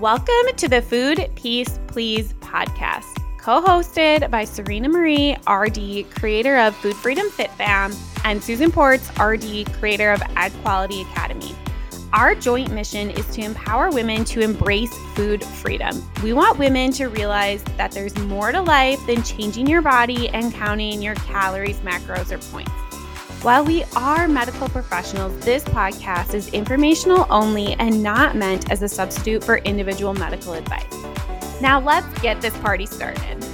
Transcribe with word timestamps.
Welcome 0.00 0.54
to 0.58 0.68
the 0.68 0.82
Food 0.82 1.30
Peace 1.36 1.80
Please 1.86 2.34
podcast, 2.34 3.16
co 3.38 3.62
hosted 3.62 4.30
by 4.30 4.44
Serena 4.44 4.90
Marie, 4.90 5.38
RD, 5.48 6.10
creator 6.10 6.58
of 6.58 6.76
Food 6.76 6.94
Freedom 6.96 7.30
Fit 7.30 7.50
Fam, 7.52 7.94
and 8.22 8.44
Susan 8.44 8.70
Ports, 8.70 9.10
RD, 9.18 9.72
creator 9.78 10.12
of 10.12 10.20
Egg 10.36 10.52
Quality 10.60 11.00
Academy. 11.00 11.56
Our 12.12 12.34
joint 12.34 12.72
mission 12.72 13.10
is 13.10 13.26
to 13.28 13.40
empower 13.40 13.90
women 13.90 14.26
to 14.26 14.40
embrace 14.40 14.94
food 15.14 15.42
freedom. 15.42 16.06
We 16.22 16.34
want 16.34 16.58
women 16.58 16.92
to 16.92 17.06
realize 17.06 17.64
that 17.78 17.92
there's 17.92 18.18
more 18.18 18.52
to 18.52 18.60
life 18.60 19.00
than 19.06 19.22
changing 19.22 19.66
your 19.66 19.80
body 19.80 20.28
and 20.28 20.52
counting 20.52 21.00
your 21.00 21.14
calories, 21.14 21.78
macros, 21.78 22.30
or 22.30 22.38
points. 22.52 22.70
While 23.46 23.64
we 23.64 23.84
are 23.94 24.26
medical 24.26 24.68
professionals, 24.68 25.38
this 25.44 25.62
podcast 25.62 26.34
is 26.34 26.48
informational 26.48 27.28
only 27.30 27.74
and 27.74 28.02
not 28.02 28.34
meant 28.34 28.72
as 28.72 28.82
a 28.82 28.88
substitute 28.88 29.44
for 29.44 29.58
individual 29.58 30.14
medical 30.14 30.54
advice. 30.54 30.92
Now, 31.60 31.78
let's 31.78 32.08
get 32.20 32.40
this 32.40 32.58
party 32.58 32.86
started. 32.86 33.46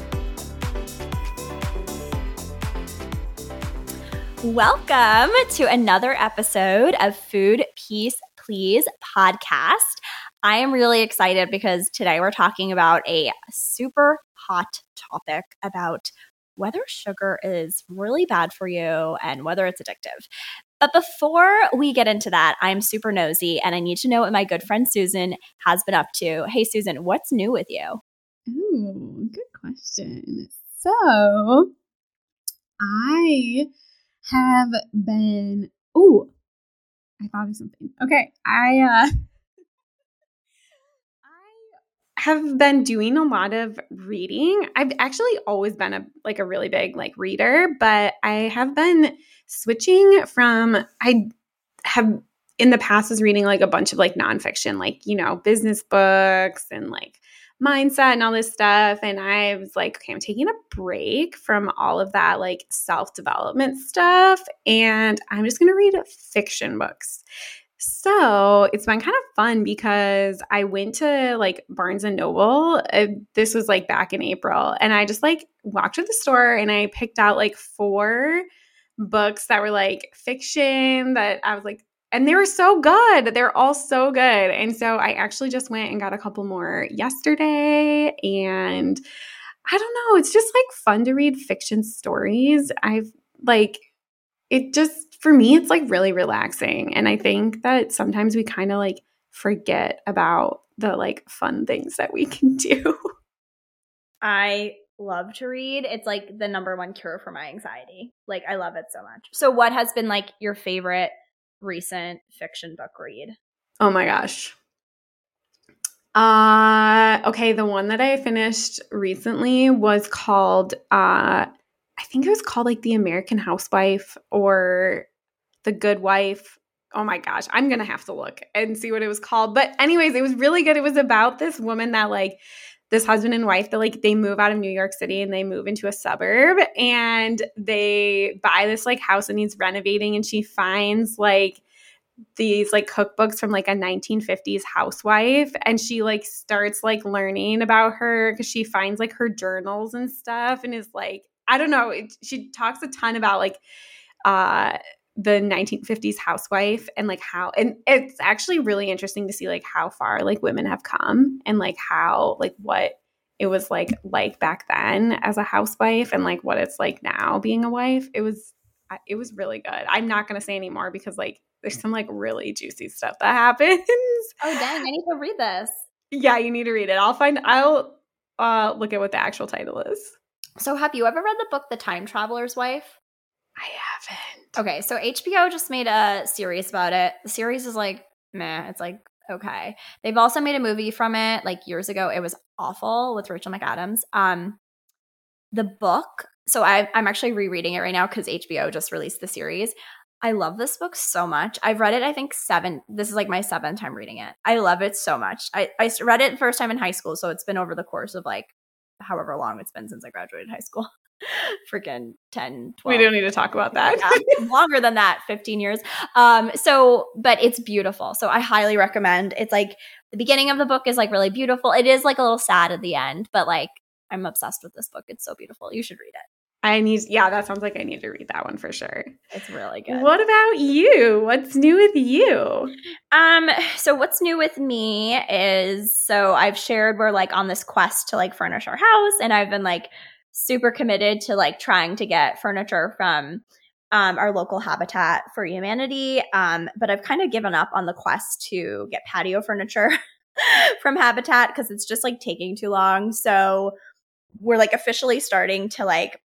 Welcome 4.42 5.30
to 5.50 5.64
another 5.64 6.14
episode 6.14 6.94
of 6.98 7.14
Food 7.14 7.62
Peace 7.76 8.16
Please 8.38 8.86
podcast. 9.14 9.76
I 10.42 10.56
am 10.56 10.72
really 10.72 11.02
excited 11.02 11.50
because 11.50 11.90
today 11.90 12.18
we're 12.18 12.30
talking 12.30 12.72
about 12.72 13.02
a 13.06 13.30
super 13.50 14.18
hot 14.32 14.80
topic 14.96 15.44
about 15.62 16.10
whether 16.54 16.80
sugar 16.86 17.38
is 17.42 17.84
really 17.88 18.26
bad 18.26 18.52
for 18.52 18.66
you 18.68 19.16
and 19.22 19.44
whether 19.44 19.66
it's 19.66 19.80
addictive. 19.80 20.26
But 20.80 20.92
before 20.92 21.68
we 21.76 21.92
get 21.92 22.08
into 22.08 22.30
that, 22.30 22.56
I'm 22.60 22.80
super 22.80 23.12
nosy 23.12 23.60
and 23.60 23.74
I 23.74 23.80
need 23.80 23.98
to 23.98 24.08
know 24.08 24.20
what 24.22 24.32
my 24.32 24.44
good 24.44 24.62
friend 24.62 24.86
Susan 24.90 25.36
has 25.66 25.82
been 25.84 25.94
up 25.94 26.08
to. 26.16 26.46
Hey, 26.48 26.64
Susan, 26.64 27.04
what's 27.04 27.32
new 27.32 27.52
with 27.52 27.66
you? 27.68 28.00
Ooh, 28.48 29.28
good 29.32 29.60
question. 29.60 30.48
So, 30.78 31.70
I 32.80 33.66
have 34.30 34.68
been. 34.92 35.70
Oh, 35.94 36.28
I 37.22 37.28
thought 37.28 37.48
of 37.50 37.56
something. 37.56 37.90
Okay, 38.02 38.32
I 38.44 38.80
uh, 38.80 39.10
have 42.22 42.56
been 42.56 42.84
doing 42.84 43.16
a 43.16 43.24
lot 43.24 43.52
of 43.52 43.80
reading. 43.90 44.68
I've 44.76 44.92
actually 45.00 45.38
always 45.44 45.74
been 45.74 45.92
a 45.92 46.06
like 46.24 46.38
a 46.38 46.44
really 46.44 46.68
big 46.68 46.96
like 46.96 47.14
reader, 47.16 47.70
but 47.80 48.14
I 48.22 48.32
have 48.32 48.76
been 48.76 49.16
switching 49.46 50.24
from 50.26 50.86
I 51.00 51.30
have 51.84 52.22
in 52.58 52.70
the 52.70 52.78
past 52.78 53.10
was 53.10 53.20
reading 53.20 53.44
like 53.44 53.60
a 53.60 53.66
bunch 53.66 53.92
of 53.92 53.98
like 53.98 54.14
nonfiction, 54.14 54.78
like, 54.78 55.04
you 55.04 55.16
know, 55.16 55.34
business 55.34 55.82
books 55.82 56.66
and 56.70 56.90
like 56.90 57.18
mindset 57.60 58.12
and 58.12 58.22
all 58.22 58.30
this 58.30 58.52
stuff. 58.52 59.00
And 59.02 59.18
I 59.18 59.56
was 59.56 59.74
like, 59.74 59.96
okay, 59.96 60.12
I'm 60.12 60.20
taking 60.20 60.48
a 60.48 60.52
break 60.70 61.36
from 61.36 61.72
all 61.76 61.98
of 61.98 62.12
that 62.12 62.38
like 62.38 62.66
self 62.70 63.14
development 63.14 63.78
stuff. 63.78 64.40
And 64.64 65.20
I'm 65.30 65.44
just 65.44 65.58
going 65.58 65.72
to 65.72 65.74
read 65.74 65.94
fiction 66.06 66.78
books. 66.78 67.24
So 67.84 68.68
it's 68.72 68.86
been 68.86 69.00
kind 69.00 69.16
of 69.16 69.34
fun 69.34 69.64
because 69.64 70.40
I 70.52 70.62
went 70.62 70.94
to 70.96 71.36
like 71.36 71.64
Barnes 71.68 72.04
and 72.04 72.14
Noble. 72.14 72.80
Uh, 72.92 73.08
this 73.34 73.54
was 73.54 73.66
like 73.66 73.88
back 73.88 74.12
in 74.12 74.22
April. 74.22 74.76
And 74.80 74.92
I 74.92 75.04
just 75.04 75.20
like 75.20 75.48
walked 75.64 75.96
to 75.96 76.02
the 76.02 76.12
store 76.20 76.54
and 76.54 76.70
I 76.70 76.86
picked 76.86 77.18
out 77.18 77.36
like 77.36 77.56
four 77.56 78.42
books 78.98 79.48
that 79.48 79.60
were 79.60 79.72
like 79.72 80.12
fiction 80.14 81.14
that 81.14 81.40
I 81.42 81.56
was 81.56 81.64
like, 81.64 81.84
and 82.12 82.28
they 82.28 82.36
were 82.36 82.46
so 82.46 82.80
good. 82.80 83.34
They're 83.34 83.56
all 83.56 83.74
so 83.74 84.12
good. 84.12 84.20
And 84.20 84.76
so 84.76 84.96
I 84.96 85.14
actually 85.14 85.50
just 85.50 85.68
went 85.68 85.90
and 85.90 86.00
got 86.00 86.12
a 86.12 86.18
couple 86.18 86.44
more 86.44 86.86
yesterday. 86.88 88.14
And 88.22 89.00
I 89.72 89.76
don't 89.78 89.94
know, 89.94 90.18
it's 90.18 90.32
just 90.32 90.52
like 90.54 90.76
fun 90.76 91.04
to 91.06 91.14
read 91.14 91.36
fiction 91.36 91.82
stories. 91.82 92.70
I've 92.82 93.10
like, 93.44 93.80
it 94.52 94.74
just 94.74 95.16
for 95.18 95.32
me, 95.32 95.54
it's 95.56 95.70
like 95.70 95.84
really 95.86 96.12
relaxing. 96.12 96.94
And 96.94 97.08
I 97.08 97.16
think 97.16 97.62
that 97.62 97.90
sometimes 97.90 98.36
we 98.36 98.44
kind 98.44 98.70
of 98.70 98.76
like 98.76 99.00
forget 99.30 100.00
about 100.06 100.60
the 100.76 100.94
like 100.94 101.24
fun 101.26 101.64
things 101.64 101.96
that 101.96 102.12
we 102.12 102.26
can 102.26 102.56
do. 102.56 102.98
I 104.20 104.74
love 104.98 105.32
to 105.36 105.46
read. 105.46 105.86
It's 105.86 106.06
like 106.06 106.38
the 106.38 106.48
number 106.48 106.76
one 106.76 106.92
cure 106.92 107.18
for 107.24 107.30
my 107.32 107.46
anxiety. 107.46 108.12
Like, 108.28 108.42
I 108.46 108.56
love 108.56 108.76
it 108.76 108.84
so 108.90 109.02
much. 109.02 109.28
So, 109.32 109.50
what 109.50 109.72
has 109.72 109.90
been 109.94 110.06
like 110.06 110.28
your 110.38 110.54
favorite 110.54 111.10
recent 111.62 112.20
fiction 112.38 112.76
book 112.76 112.90
read? 113.00 113.30
Oh 113.80 113.90
my 113.90 114.04
gosh. 114.04 114.54
Uh 116.14 117.22
okay, 117.24 117.54
the 117.54 117.64
one 117.64 117.88
that 117.88 118.02
I 118.02 118.18
finished 118.18 118.80
recently 118.90 119.70
was 119.70 120.08
called 120.08 120.74
uh 120.90 121.46
I 122.02 122.04
think 122.06 122.26
it 122.26 122.30
was 122.30 122.42
called 122.42 122.66
like 122.66 122.82
The 122.82 122.94
American 122.94 123.38
Housewife 123.38 124.18
or 124.32 125.06
the 125.62 125.70
Good 125.70 126.00
Wife. 126.00 126.58
Oh 126.94 127.04
my 127.04 127.18
gosh, 127.18 127.44
I'm 127.50 127.68
going 127.68 127.78
to 127.78 127.84
have 127.84 128.04
to 128.06 128.12
look 128.12 128.40
and 128.54 128.76
see 128.76 128.90
what 128.90 129.02
it 129.02 129.08
was 129.08 129.20
called. 129.20 129.54
But 129.54 129.74
anyways, 129.78 130.14
it 130.14 130.20
was 130.20 130.34
really 130.34 130.64
good. 130.64 130.76
It 130.76 130.82
was 130.82 130.96
about 130.96 131.38
this 131.38 131.60
woman 131.60 131.92
that 131.92 132.10
like 132.10 132.38
this 132.90 133.06
husband 133.06 133.34
and 133.34 133.46
wife 133.46 133.70
that 133.70 133.78
like 133.78 134.02
they 134.02 134.16
move 134.16 134.40
out 134.40 134.50
of 134.52 134.58
New 134.58 134.70
York 134.70 134.92
City 134.92 135.22
and 135.22 135.32
they 135.32 135.44
move 135.44 135.66
into 135.68 135.86
a 135.86 135.92
suburb 135.92 136.58
and 136.76 137.40
they 137.56 138.38
buy 138.42 138.66
this 138.66 138.84
like 138.84 139.00
house 139.00 139.28
and 139.28 139.36
needs 139.36 139.56
renovating 139.58 140.16
and 140.16 140.26
she 140.26 140.42
finds 140.42 141.18
like 141.18 141.62
these 142.36 142.72
like 142.72 142.90
cookbooks 142.90 143.38
from 143.38 143.50
like 143.50 143.68
a 143.68 143.72
1950s 143.72 144.62
housewife 144.64 145.52
and 145.62 145.80
she 145.80 146.02
like 146.02 146.24
starts 146.24 146.82
like 146.82 147.04
learning 147.04 147.62
about 147.62 147.94
her 147.94 148.32
because 148.32 148.46
she 148.46 148.64
finds 148.64 149.00
like 149.00 149.14
her 149.14 149.28
journals 149.28 149.94
and 149.94 150.10
stuff 150.10 150.62
and 150.62 150.74
is 150.74 150.90
like 150.92 151.24
I 151.52 151.58
don't 151.58 151.70
know 151.70 151.90
it, 151.90 152.14
she 152.22 152.50
talks 152.50 152.82
a 152.82 152.88
ton 152.88 153.16
about 153.16 153.38
like 153.38 153.58
uh 154.24 154.78
the 155.16 155.30
1950s 155.30 156.16
housewife 156.16 156.88
and 156.96 157.06
like 157.06 157.20
how 157.20 157.52
and 157.56 157.76
it's 157.86 158.14
actually 158.20 158.58
really 158.58 158.90
interesting 158.90 159.26
to 159.26 159.32
see 159.32 159.46
like 159.46 159.62
how 159.62 159.90
far 159.90 160.20
like 160.20 160.42
women 160.42 160.64
have 160.64 160.82
come 160.82 161.38
and 161.44 161.58
like 161.58 161.76
how 161.76 162.36
like 162.40 162.54
what 162.56 162.92
it 163.38 163.46
was 163.46 163.70
like 163.70 163.90
like 164.04 164.38
back 164.38 164.66
then 164.68 165.18
as 165.22 165.36
a 165.36 165.42
housewife 165.42 166.12
and 166.12 166.22
like 166.22 166.42
what 166.44 166.58
it's 166.58 166.76
like 166.78 167.02
now 167.02 167.40
being 167.40 167.64
a 167.64 167.70
wife. 167.70 168.08
It 168.14 168.22
was 168.22 168.54
it 169.06 169.16
was 169.16 169.32
really 169.34 169.58
good. 169.58 169.84
I'm 169.88 170.06
not 170.06 170.28
going 170.28 170.40
to 170.40 170.44
say 170.44 170.54
anymore 170.54 170.90
because 170.90 171.18
like 171.18 171.40
there's 171.60 171.80
some 171.80 171.90
like 171.90 172.06
really 172.08 172.52
juicy 172.52 172.88
stuff 172.88 173.16
that 173.20 173.32
happens. 173.32 173.82
Oh 174.44 174.54
dang 174.54 174.80
i 174.80 174.84
need 174.84 175.04
to 175.10 175.18
read 175.18 175.34
this. 175.38 175.70
Yeah 176.12 176.38
you 176.38 176.50
need 176.52 176.64
to 176.64 176.72
read 176.72 176.88
it. 176.88 176.96
I'll 176.96 177.14
find 177.14 177.40
i'll 177.44 177.98
uh 178.38 178.74
look 178.78 178.92
at 178.92 179.00
what 179.00 179.10
the 179.10 179.18
actual 179.18 179.46
title 179.46 179.80
is 179.80 179.98
so 180.58 180.76
have 180.76 180.94
you 180.94 181.06
ever 181.06 181.22
read 181.22 181.36
the 181.38 181.46
book 181.50 181.64
the 181.70 181.76
time 181.76 182.06
traveler's 182.06 182.56
wife 182.56 182.98
I 183.56 183.68
haven't. 184.08 184.58
Okay, 184.58 184.80
so 184.80 184.98
HBO 184.98 185.50
just 185.50 185.70
made 185.70 185.86
a 185.86 186.26
series 186.26 186.68
about 186.70 186.92
it. 186.92 187.14
The 187.22 187.28
series 187.28 187.66
is 187.66 187.74
like, 187.74 188.04
meh, 188.32 188.68
it's 188.68 188.80
like, 188.80 189.00
okay. 189.30 189.76
They've 190.02 190.16
also 190.16 190.40
made 190.40 190.56
a 190.56 190.60
movie 190.60 190.90
from 190.90 191.14
it 191.14 191.44
like 191.44 191.66
years 191.66 191.88
ago. 191.88 192.08
It 192.08 192.20
was 192.20 192.34
awful 192.58 193.14
with 193.14 193.30
Rachel 193.30 193.52
McAdams. 193.52 194.00
Um, 194.12 194.58
the 195.52 195.64
book, 195.64 196.26
so 196.48 196.62
I, 196.62 196.88
I'm 196.94 197.06
actually 197.06 197.32
rereading 197.32 197.74
it 197.74 197.80
right 197.80 197.92
now 197.92 198.06
because 198.06 198.26
HBO 198.26 198.72
just 198.72 198.92
released 198.92 199.20
the 199.20 199.28
series. 199.28 199.74
I 200.22 200.32
love 200.32 200.56
this 200.56 200.76
book 200.76 200.94
so 200.94 201.26
much. 201.26 201.58
I've 201.62 201.80
read 201.80 201.94
it, 201.94 202.02
I 202.02 202.12
think, 202.12 202.32
seven. 202.32 202.80
This 202.88 203.08
is 203.08 203.14
like 203.14 203.28
my 203.28 203.40
seventh 203.40 203.80
time 203.80 203.94
reading 203.94 204.18
it. 204.18 204.34
I 204.44 204.58
love 204.58 204.80
it 204.80 204.96
so 204.96 205.18
much. 205.18 205.50
I, 205.52 205.70
I 205.80 205.90
read 206.00 206.20
it 206.20 206.38
first 206.38 206.58
time 206.58 206.70
in 206.70 206.78
high 206.78 206.92
school, 206.92 207.16
so 207.16 207.30
it's 207.30 207.44
been 207.44 207.58
over 207.58 207.74
the 207.74 207.82
course 207.82 208.14
of 208.14 208.24
like 208.24 208.46
however 209.06 209.36
long 209.36 209.60
it's 209.60 209.70
been 209.70 209.88
since 209.88 210.04
I 210.04 210.10
graduated 210.10 210.50
high 210.50 210.58
school. 210.58 210.88
freaking 211.72 212.14
10 212.32 212.74
12 212.80 212.98
we 212.98 213.02
don't 213.02 213.12
need 213.12 213.20
to 213.20 213.30
talk 213.30 213.54
about 213.54 213.74
that. 213.74 213.96
Yeah, 213.98 214.46
longer 214.50 214.80
than 214.80 214.94
that 214.94 215.20
15 215.28 215.60
years. 215.60 215.78
Um 216.16 216.50
so 216.54 217.10
but 217.16 217.40
it's 217.40 217.60
beautiful. 217.60 218.14
So 218.14 218.28
i 218.28 218.40
highly 218.40 218.76
recommend 218.76 219.32
it's 219.36 219.52
like 219.52 219.76
the 220.10 220.16
beginning 220.16 220.50
of 220.50 220.58
the 220.58 220.66
book 220.66 220.82
is 220.86 220.96
like 220.96 221.12
really 221.12 221.30
beautiful. 221.30 221.70
It 221.70 221.86
is 221.86 222.04
like 222.04 222.18
a 222.18 222.22
little 222.22 222.38
sad 222.38 222.72
at 222.72 222.80
the 222.80 222.96
end 222.96 223.28
but 223.32 223.46
like 223.46 223.70
i'm 224.10 224.26
obsessed 224.26 224.64
with 224.64 224.74
this 224.74 224.88
book. 224.88 225.04
It's 225.06 225.24
so 225.24 225.34
beautiful. 225.36 225.72
You 225.72 225.84
should 225.84 226.00
read 226.00 226.08
it 226.14 226.31
I 226.64 226.80
need, 226.80 227.00
yeah, 227.08 227.28
that 227.28 227.46
sounds 227.46 227.60
like 227.60 227.76
I 227.78 227.82
need 227.82 228.00
to 228.02 228.08
read 228.08 228.28
that 228.32 228.44
one 228.44 228.56
for 228.56 228.70
sure. 228.72 229.04
It's 229.32 229.50
really 229.50 229.80
good. 229.80 230.00
What 230.00 230.20
about 230.20 230.60
you? 230.60 231.20
What's 231.24 231.56
new 231.56 231.76
with 231.76 231.96
you? 231.96 232.72
Um, 233.10 233.50
so 233.76 233.94
what's 233.94 234.22
new 234.22 234.38
with 234.38 234.58
me 234.58 235.16
is 235.28 236.00
so 236.00 236.34
I've 236.34 236.56
shared 236.56 236.98
we're 236.98 237.10
like 237.10 237.32
on 237.32 237.48
this 237.48 237.64
quest 237.64 238.08
to 238.08 238.16
like 238.16 238.34
furnish 238.34 238.68
our 238.68 238.76
house, 238.76 239.12
and 239.20 239.32
I've 239.32 239.50
been 239.50 239.64
like 239.64 239.88
super 240.30 240.70
committed 240.70 241.20
to 241.22 241.34
like 241.34 241.58
trying 241.58 241.96
to 241.96 242.06
get 242.06 242.40
furniture 242.40 242.94
from 242.96 243.42
um, 243.90 244.18
our 244.18 244.32
local 244.32 244.60
Habitat 244.60 245.24
for 245.34 245.44
Humanity. 245.44 246.22
Um, 246.32 246.70
but 246.78 246.90
I've 246.90 247.02
kind 247.02 247.22
of 247.22 247.30
given 247.30 247.54
up 247.54 247.70
on 247.74 247.86
the 247.86 247.92
quest 247.92 248.46
to 248.50 248.88
get 248.90 249.02
patio 249.04 249.42
furniture 249.42 249.90
from 250.82 250.96
Habitat 250.96 251.50
because 251.50 251.70
it's 251.70 251.84
just 251.86 252.04
like 252.04 252.20
taking 252.20 252.56
too 252.56 252.70
long. 252.70 253.12
So 253.12 253.72
we're 254.40 254.56
like 254.56 254.72
officially 254.72 255.20
starting 255.20 255.68
to 255.70 255.84
like 255.84 256.20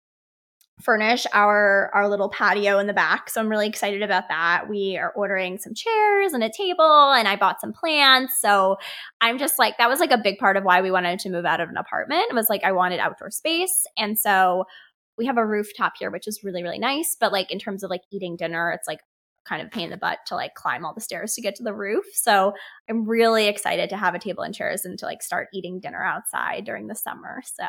furnish 0.83 1.25
our 1.33 1.89
our 1.93 2.09
little 2.09 2.29
patio 2.29 2.79
in 2.79 2.87
the 2.87 2.93
back. 2.93 3.29
So 3.29 3.39
I'm 3.39 3.49
really 3.49 3.67
excited 3.67 4.01
about 4.01 4.29
that. 4.29 4.65
We 4.69 4.97
are 4.97 5.11
ordering 5.15 5.57
some 5.57 5.73
chairs 5.73 6.33
and 6.33 6.43
a 6.43 6.49
table 6.49 7.13
and 7.13 7.27
I 7.27 7.35
bought 7.35 7.61
some 7.61 7.73
plants. 7.73 8.39
So 8.39 8.77
I'm 9.21 9.37
just 9.37 9.59
like 9.59 9.77
that 9.77 9.89
was 9.89 9.99
like 9.99 10.11
a 10.11 10.17
big 10.17 10.37
part 10.37 10.57
of 10.57 10.63
why 10.63 10.81
we 10.81 10.91
wanted 10.91 11.19
to 11.19 11.29
move 11.29 11.45
out 11.45 11.61
of 11.61 11.69
an 11.69 11.77
apartment. 11.77 12.25
It 12.29 12.35
was 12.35 12.49
like 12.49 12.63
I 12.63 12.71
wanted 12.71 12.99
outdoor 12.99 13.31
space. 13.31 13.85
And 13.97 14.17
so 14.17 14.65
we 15.17 15.25
have 15.27 15.37
a 15.37 15.45
rooftop 15.45 15.93
here 15.99 16.11
which 16.11 16.27
is 16.27 16.43
really 16.43 16.63
really 16.63 16.79
nice, 16.79 17.15
but 17.19 17.31
like 17.31 17.51
in 17.51 17.59
terms 17.59 17.83
of 17.83 17.89
like 17.89 18.01
eating 18.11 18.35
dinner, 18.35 18.71
it's 18.71 18.87
like 18.87 18.99
kind 19.45 19.61
of 19.61 19.71
pain 19.71 19.85
in 19.85 19.89
the 19.89 19.97
butt 19.97 20.19
to 20.27 20.35
like 20.35 20.53
climb 20.55 20.85
all 20.85 20.93
the 20.93 21.01
stairs 21.01 21.33
to 21.33 21.41
get 21.41 21.55
to 21.55 21.63
the 21.63 21.73
roof. 21.73 22.05
So 22.13 22.53
I'm 22.89 23.07
really 23.07 23.47
excited 23.47 23.89
to 23.89 23.97
have 23.97 24.15
a 24.15 24.19
table 24.19 24.43
and 24.43 24.55
chairs 24.55 24.85
and 24.85 24.97
to 24.99 25.05
like 25.05 25.21
start 25.21 25.49
eating 25.53 25.79
dinner 25.79 26.03
outside 26.03 26.65
during 26.65 26.87
the 26.87 26.95
summer. 26.95 27.41
So 27.45 27.63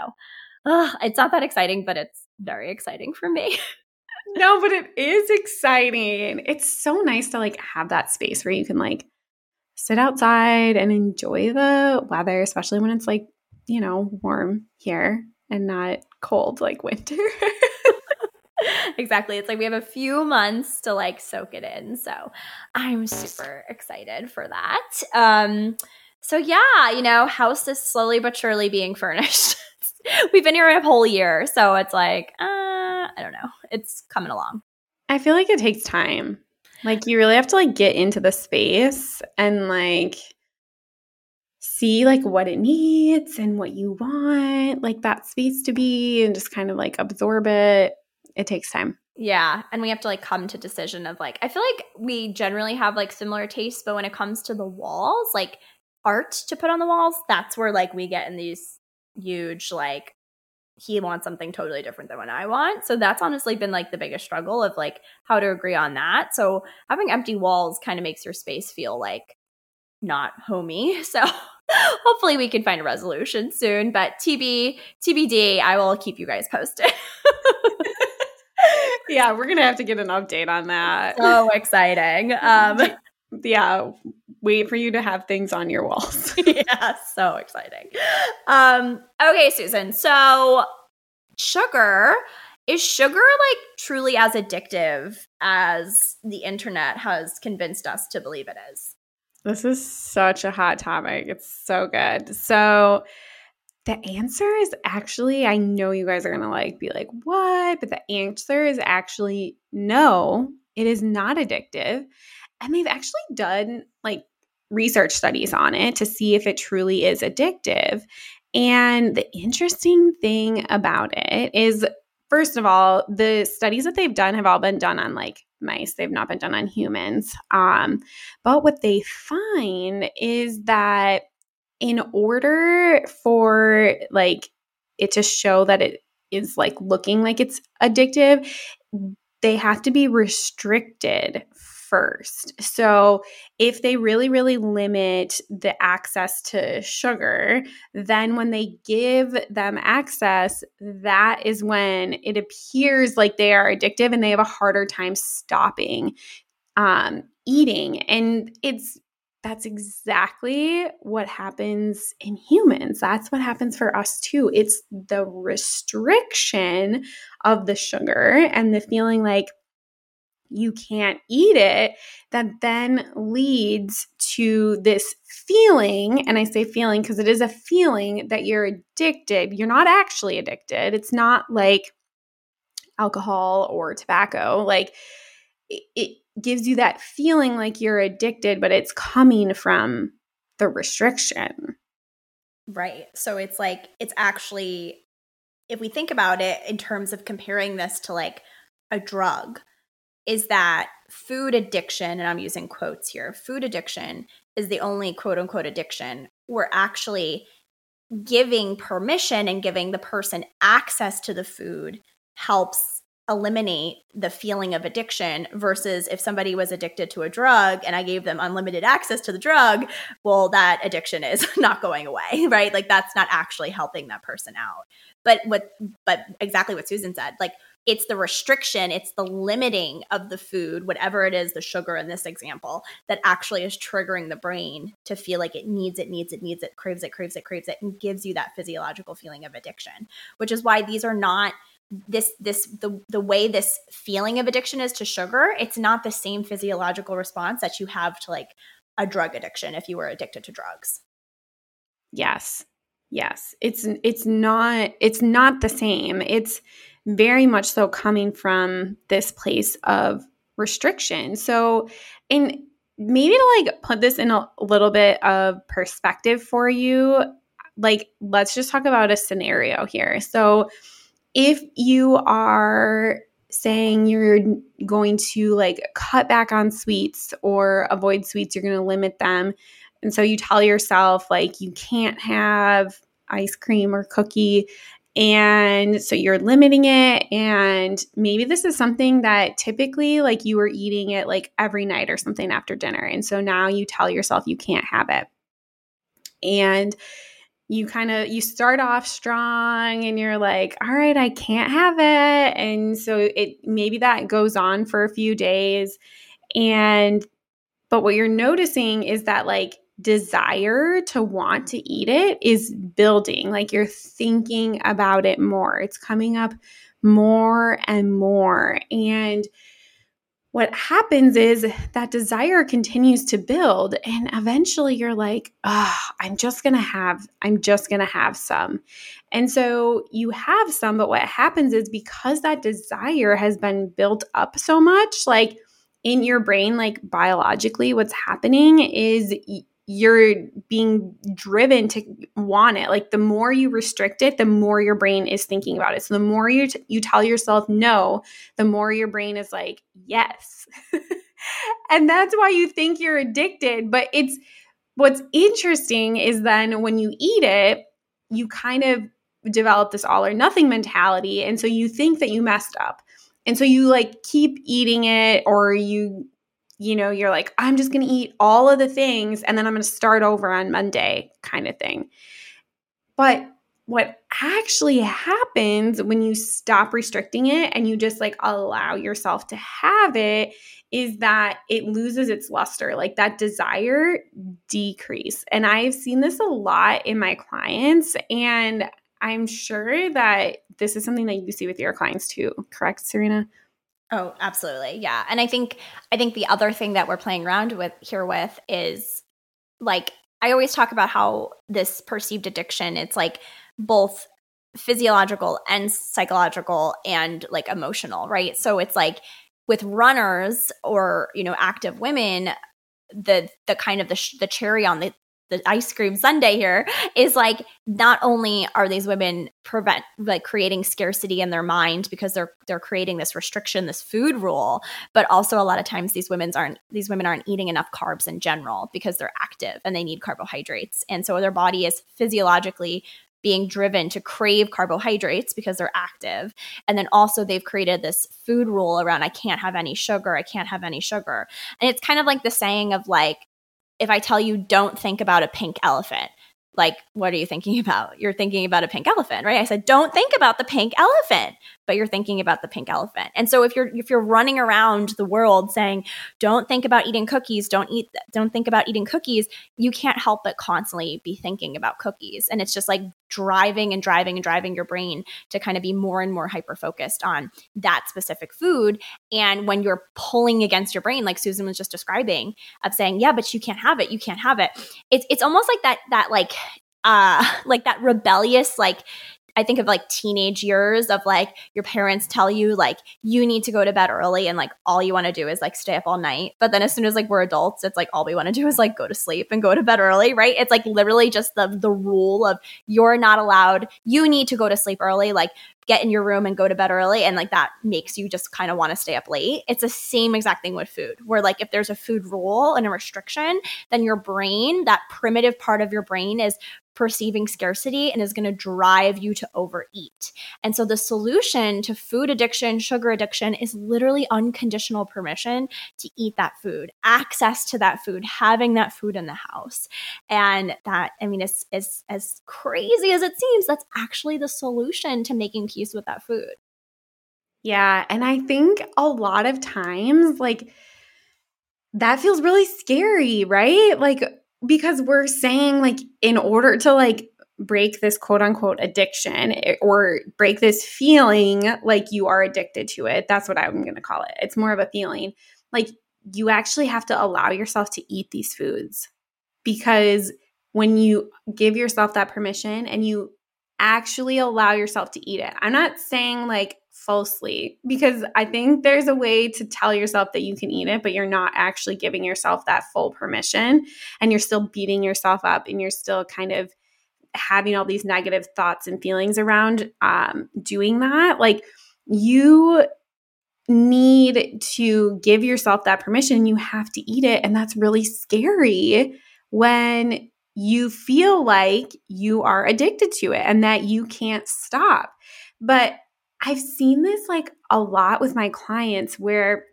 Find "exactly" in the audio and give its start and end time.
18.99-19.39, 159.67-160.87, 226.39-226.75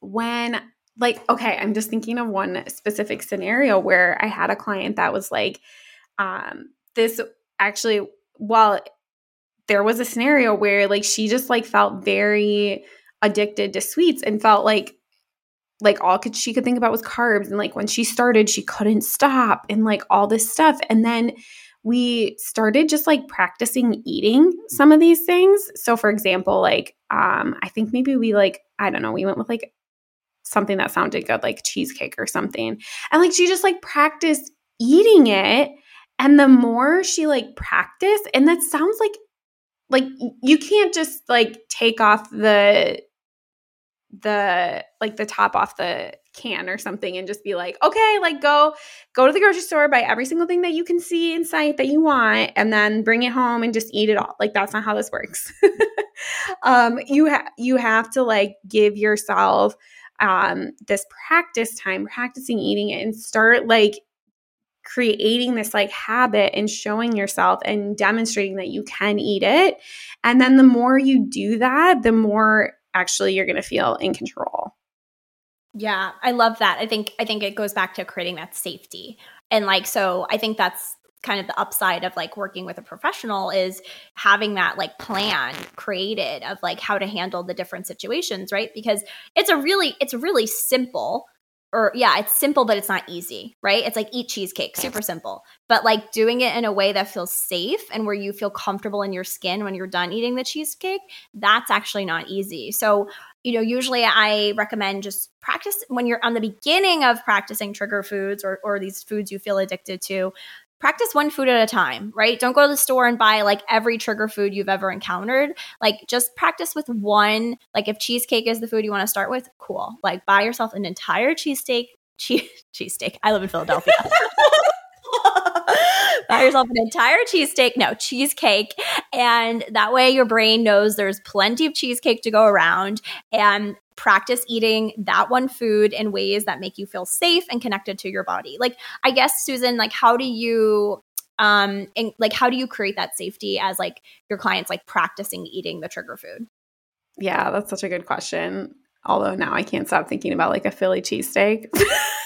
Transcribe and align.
when 0.00 0.60
like 0.96 1.28
okay 1.28 1.56
i'm 1.60 1.74
just 1.74 1.90
thinking 1.90 2.18
of 2.18 2.28
one 2.28 2.64
specific 2.68 3.20
scenario 3.22 3.78
where 3.78 4.16
i 4.20 4.26
had 4.26 4.48
a 4.48 4.56
client 4.56 4.96
that 4.96 5.12
was 5.12 5.32
like 5.32 5.60
um 6.18 6.70
this 6.94 7.20
actually 7.58 8.06
while 8.36 8.78
there 9.66 9.82
was 9.84 10.00
a 10.00 10.04
scenario 10.04 10.54
where 10.54 10.88
like 10.88 11.04
she 11.04 11.28
just 11.28 11.50
like 11.50 11.64
felt 11.64 12.04
very 12.04 12.84
addicted 13.22 13.72
to 13.72 13.80
sweets 13.80 14.22
and 14.22 14.40
felt 14.40 14.64
like 14.64 14.94
like 15.80 16.02
all 16.02 16.18
could 16.18 16.34
she 16.34 16.52
could 16.52 16.64
think 16.64 16.76
about 16.76 16.90
was 16.90 17.02
carbs. 17.02 17.48
And 17.48 17.58
like 17.58 17.76
when 17.76 17.86
she 17.86 18.02
started 18.02 18.50
she 18.50 18.62
couldn't 18.62 19.02
stop 19.02 19.66
and 19.68 19.84
like 19.84 20.02
all 20.10 20.26
this 20.26 20.50
stuff. 20.50 20.78
And 20.90 21.04
then 21.04 21.32
we 21.88 22.36
started 22.38 22.88
just 22.88 23.06
like 23.06 23.26
practicing 23.28 24.02
eating 24.04 24.52
some 24.68 24.92
of 24.92 25.00
these 25.00 25.24
things 25.24 25.70
so 25.74 25.96
for 25.96 26.10
example 26.10 26.60
like 26.60 26.94
um 27.10 27.56
i 27.62 27.68
think 27.68 27.92
maybe 27.92 28.16
we 28.16 28.34
like 28.34 28.60
i 28.78 28.90
don't 28.90 29.02
know 29.02 29.12
we 29.12 29.24
went 29.24 29.38
with 29.38 29.48
like 29.48 29.72
something 30.48 30.78
that 30.78 30.90
sounded 30.90 31.26
good, 31.26 31.42
like 31.42 31.62
cheesecake 31.64 32.14
or 32.18 32.26
something. 32.26 32.80
And 33.10 33.22
like 33.22 33.32
she 33.32 33.46
just 33.46 33.64
like 33.64 33.80
practiced 33.82 34.50
eating 34.80 35.26
it. 35.28 35.70
And 36.18 36.38
the 36.38 36.48
more 36.48 37.04
she 37.04 37.26
like 37.26 37.54
practiced, 37.54 38.28
and 38.34 38.48
that 38.48 38.62
sounds 38.62 38.96
like 38.98 39.12
like 39.90 40.04
you 40.42 40.58
can't 40.58 40.92
just 40.92 41.22
like 41.28 41.60
take 41.68 42.00
off 42.00 42.28
the 42.30 43.00
the 44.20 44.84
like 45.00 45.16
the 45.16 45.26
top 45.26 45.54
off 45.54 45.76
the 45.76 46.14
can 46.38 46.68
or 46.68 46.78
something 46.78 47.16
and 47.16 47.26
just 47.26 47.42
be 47.42 47.54
like 47.54 47.76
okay 47.82 48.18
like 48.20 48.40
go 48.40 48.74
go 49.14 49.26
to 49.26 49.32
the 49.32 49.40
grocery 49.40 49.60
store 49.60 49.88
buy 49.88 50.00
every 50.00 50.24
single 50.24 50.46
thing 50.46 50.62
that 50.62 50.72
you 50.72 50.84
can 50.84 51.00
see 51.00 51.34
in 51.34 51.44
sight 51.44 51.76
that 51.76 51.88
you 51.88 52.00
want 52.00 52.52
and 52.56 52.72
then 52.72 53.02
bring 53.02 53.22
it 53.22 53.32
home 53.32 53.62
and 53.62 53.74
just 53.74 53.88
eat 53.92 54.08
it 54.08 54.16
all 54.16 54.34
like 54.40 54.54
that's 54.54 54.72
not 54.72 54.84
how 54.84 54.94
this 54.94 55.10
works 55.10 55.52
um 56.62 56.98
you 57.06 57.26
have 57.26 57.48
you 57.58 57.76
have 57.76 58.10
to 58.10 58.22
like 58.22 58.56
give 58.68 58.96
yourself 58.96 59.74
um, 60.20 60.72
this 60.86 61.04
practice 61.28 61.74
time, 61.76 62.06
practicing 62.06 62.58
eating 62.58 62.90
it, 62.90 63.02
and 63.02 63.14
start 63.14 63.66
like 63.66 63.94
creating 64.84 65.54
this 65.54 65.74
like 65.74 65.90
habit 65.90 66.54
and 66.54 66.70
showing 66.70 67.16
yourself 67.16 67.60
and 67.64 67.96
demonstrating 67.96 68.56
that 68.56 68.68
you 68.68 68.82
can 68.84 69.18
eat 69.18 69.42
it. 69.42 69.76
And 70.24 70.40
then 70.40 70.56
the 70.56 70.62
more 70.62 70.98
you 70.98 71.26
do 71.28 71.58
that, 71.58 72.02
the 72.02 72.12
more 72.12 72.72
actually 72.94 73.34
you're 73.34 73.46
going 73.46 73.56
to 73.56 73.62
feel 73.62 73.96
in 73.96 74.14
control. 74.14 74.67
Yeah, 75.78 76.10
I 76.22 76.32
love 76.32 76.58
that. 76.58 76.78
I 76.80 76.86
think 76.86 77.12
I 77.20 77.24
think 77.24 77.42
it 77.44 77.54
goes 77.54 77.72
back 77.72 77.94
to 77.94 78.04
creating 78.04 78.34
that 78.34 78.54
safety. 78.54 79.16
And 79.50 79.64
like 79.64 79.86
so 79.86 80.26
I 80.28 80.36
think 80.36 80.58
that's 80.58 80.96
kind 81.22 81.40
of 81.40 81.46
the 81.46 81.58
upside 81.58 82.04
of 82.04 82.16
like 82.16 82.36
working 82.36 82.64
with 82.64 82.78
a 82.78 82.82
professional 82.82 83.50
is 83.50 83.80
having 84.14 84.54
that 84.54 84.76
like 84.76 84.98
plan 84.98 85.54
created 85.76 86.42
of 86.42 86.58
like 86.62 86.80
how 86.80 86.98
to 86.98 87.06
handle 87.06 87.42
the 87.42 87.54
different 87.54 87.86
situations 87.86 88.52
right 88.52 88.70
because 88.72 89.02
it's 89.34 89.50
a 89.50 89.56
really 89.56 89.96
it's 90.00 90.14
really 90.14 90.46
simple 90.46 91.26
or 91.72 91.90
yeah 91.94 92.16
it's 92.18 92.32
simple 92.32 92.64
but 92.64 92.78
it's 92.78 92.88
not 92.88 93.02
easy 93.08 93.56
right 93.62 93.84
it's 93.84 93.96
like 93.96 94.08
eat 94.12 94.28
cheesecake 94.28 94.76
super 94.76 95.02
simple 95.02 95.42
but 95.68 95.84
like 95.84 96.12
doing 96.12 96.40
it 96.40 96.56
in 96.56 96.64
a 96.64 96.72
way 96.72 96.92
that 96.92 97.08
feels 97.08 97.32
safe 97.32 97.82
and 97.92 98.06
where 98.06 98.14
you 98.14 98.32
feel 98.32 98.48
comfortable 98.48 99.02
in 99.02 99.12
your 99.12 99.24
skin 99.24 99.64
when 99.64 99.74
you're 99.74 99.88
done 99.88 100.12
eating 100.12 100.36
the 100.36 100.44
cheesecake 100.44 101.00
that's 101.34 101.68
actually 101.70 102.04
not 102.04 102.28
easy 102.28 102.70
so 102.70 103.08
you 103.48 103.54
know 103.54 103.62
usually 103.62 104.04
i 104.04 104.52
recommend 104.56 105.02
just 105.02 105.30
practice 105.40 105.82
when 105.88 106.06
you're 106.06 106.20
on 106.22 106.34
the 106.34 106.40
beginning 106.40 107.02
of 107.02 107.24
practicing 107.24 107.72
trigger 107.72 108.02
foods 108.02 108.44
or, 108.44 108.60
or 108.62 108.78
these 108.78 109.02
foods 109.02 109.32
you 109.32 109.38
feel 109.38 109.56
addicted 109.56 110.02
to 110.02 110.32
practice 110.80 111.08
one 111.12 111.30
food 111.30 111.48
at 111.48 111.60
a 111.60 111.66
time, 111.66 112.12
right? 112.14 112.38
Don't 112.38 112.52
go 112.52 112.62
to 112.62 112.68
the 112.68 112.76
store 112.76 113.08
and 113.08 113.18
buy 113.18 113.42
like 113.42 113.62
every 113.68 113.98
trigger 113.98 114.28
food 114.28 114.54
you've 114.54 114.68
ever 114.68 114.92
encountered. 114.92 115.50
Like 115.80 116.04
just 116.06 116.36
practice 116.36 116.74
with 116.74 116.88
one. 116.88 117.56
Like 117.74 117.88
if 117.88 117.98
cheesecake 117.98 118.46
is 118.46 118.60
the 118.60 118.68
food 118.68 118.84
you 118.84 118.90
want 118.92 119.02
to 119.02 119.08
start 119.08 119.28
with, 119.30 119.48
cool. 119.58 119.96
Like 120.04 120.24
buy 120.24 120.42
yourself 120.42 120.74
an 120.74 120.84
entire 120.84 121.34
cheesesteak, 121.34 121.86
cheese 122.16 122.48
cheesesteak. 122.74 123.16
I 123.22 123.32
live 123.32 123.42
in 123.42 123.48
Philadelphia. 123.48 123.94
buy 126.38 126.44
yourself 126.44 126.68
an 126.70 126.76
entire 126.76 127.18
cheesesteak, 127.32 127.76
no, 127.76 127.94
cheesecake. 127.94 128.74
And 129.12 129.64
that 129.70 129.92
way 129.92 130.10
your 130.10 130.24
brain 130.24 130.62
knows 130.62 130.96
there's 130.96 131.20
plenty 131.20 131.66
of 131.66 131.74
cheesecake 131.74 132.22
to 132.22 132.30
go 132.30 132.44
around. 132.44 133.00
And 133.32 133.76
practice 133.96 134.44
eating 134.46 134.92
that 134.96 135.28
one 135.28 135.48
food 135.48 135.92
in 135.92 136.12
ways 136.12 136.44
that 136.44 136.60
make 136.60 136.78
you 136.78 136.86
feel 136.86 137.04
safe 137.04 137.44
and 137.50 137.60
connected 137.60 137.98
to 137.98 138.08
your 138.08 138.22
body. 138.22 138.56
Like, 138.60 138.78
I 139.02 139.10
guess, 139.10 139.44
Susan, 139.44 139.76
like, 139.76 139.92
how 139.92 140.16
do 140.16 140.24
you 140.24 141.02
um 141.40 141.86
and 141.96 142.12
like 142.18 142.32
how 142.32 142.50
do 142.50 142.56
you 142.56 142.66
create 142.66 142.96
that 142.96 143.16
safety 143.16 143.60
as 143.60 143.78
like 143.78 144.02
your 144.28 144.38
clients 144.38 144.68
like 144.68 144.84
practicing 144.86 145.46
eating 145.46 145.78
the 145.78 145.88
trigger 145.88 146.16
food 146.16 146.48
yeah 147.16 147.52
that's 147.52 147.70
such 147.70 147.84
a 147.84 147.88
good 147.88 148.06
question 148.06 148.74
although 149.04 149.36
now 149.36 149.54
i 149.54 149.62
can't 149.62 149.86
stop 149.86 150.08
thinking 150.08 150.32
about 150.32 150.50
like 150.50 150.66
a 150.66 150.70
philly 150.72 151.00
cheesesteak 151.00 151.68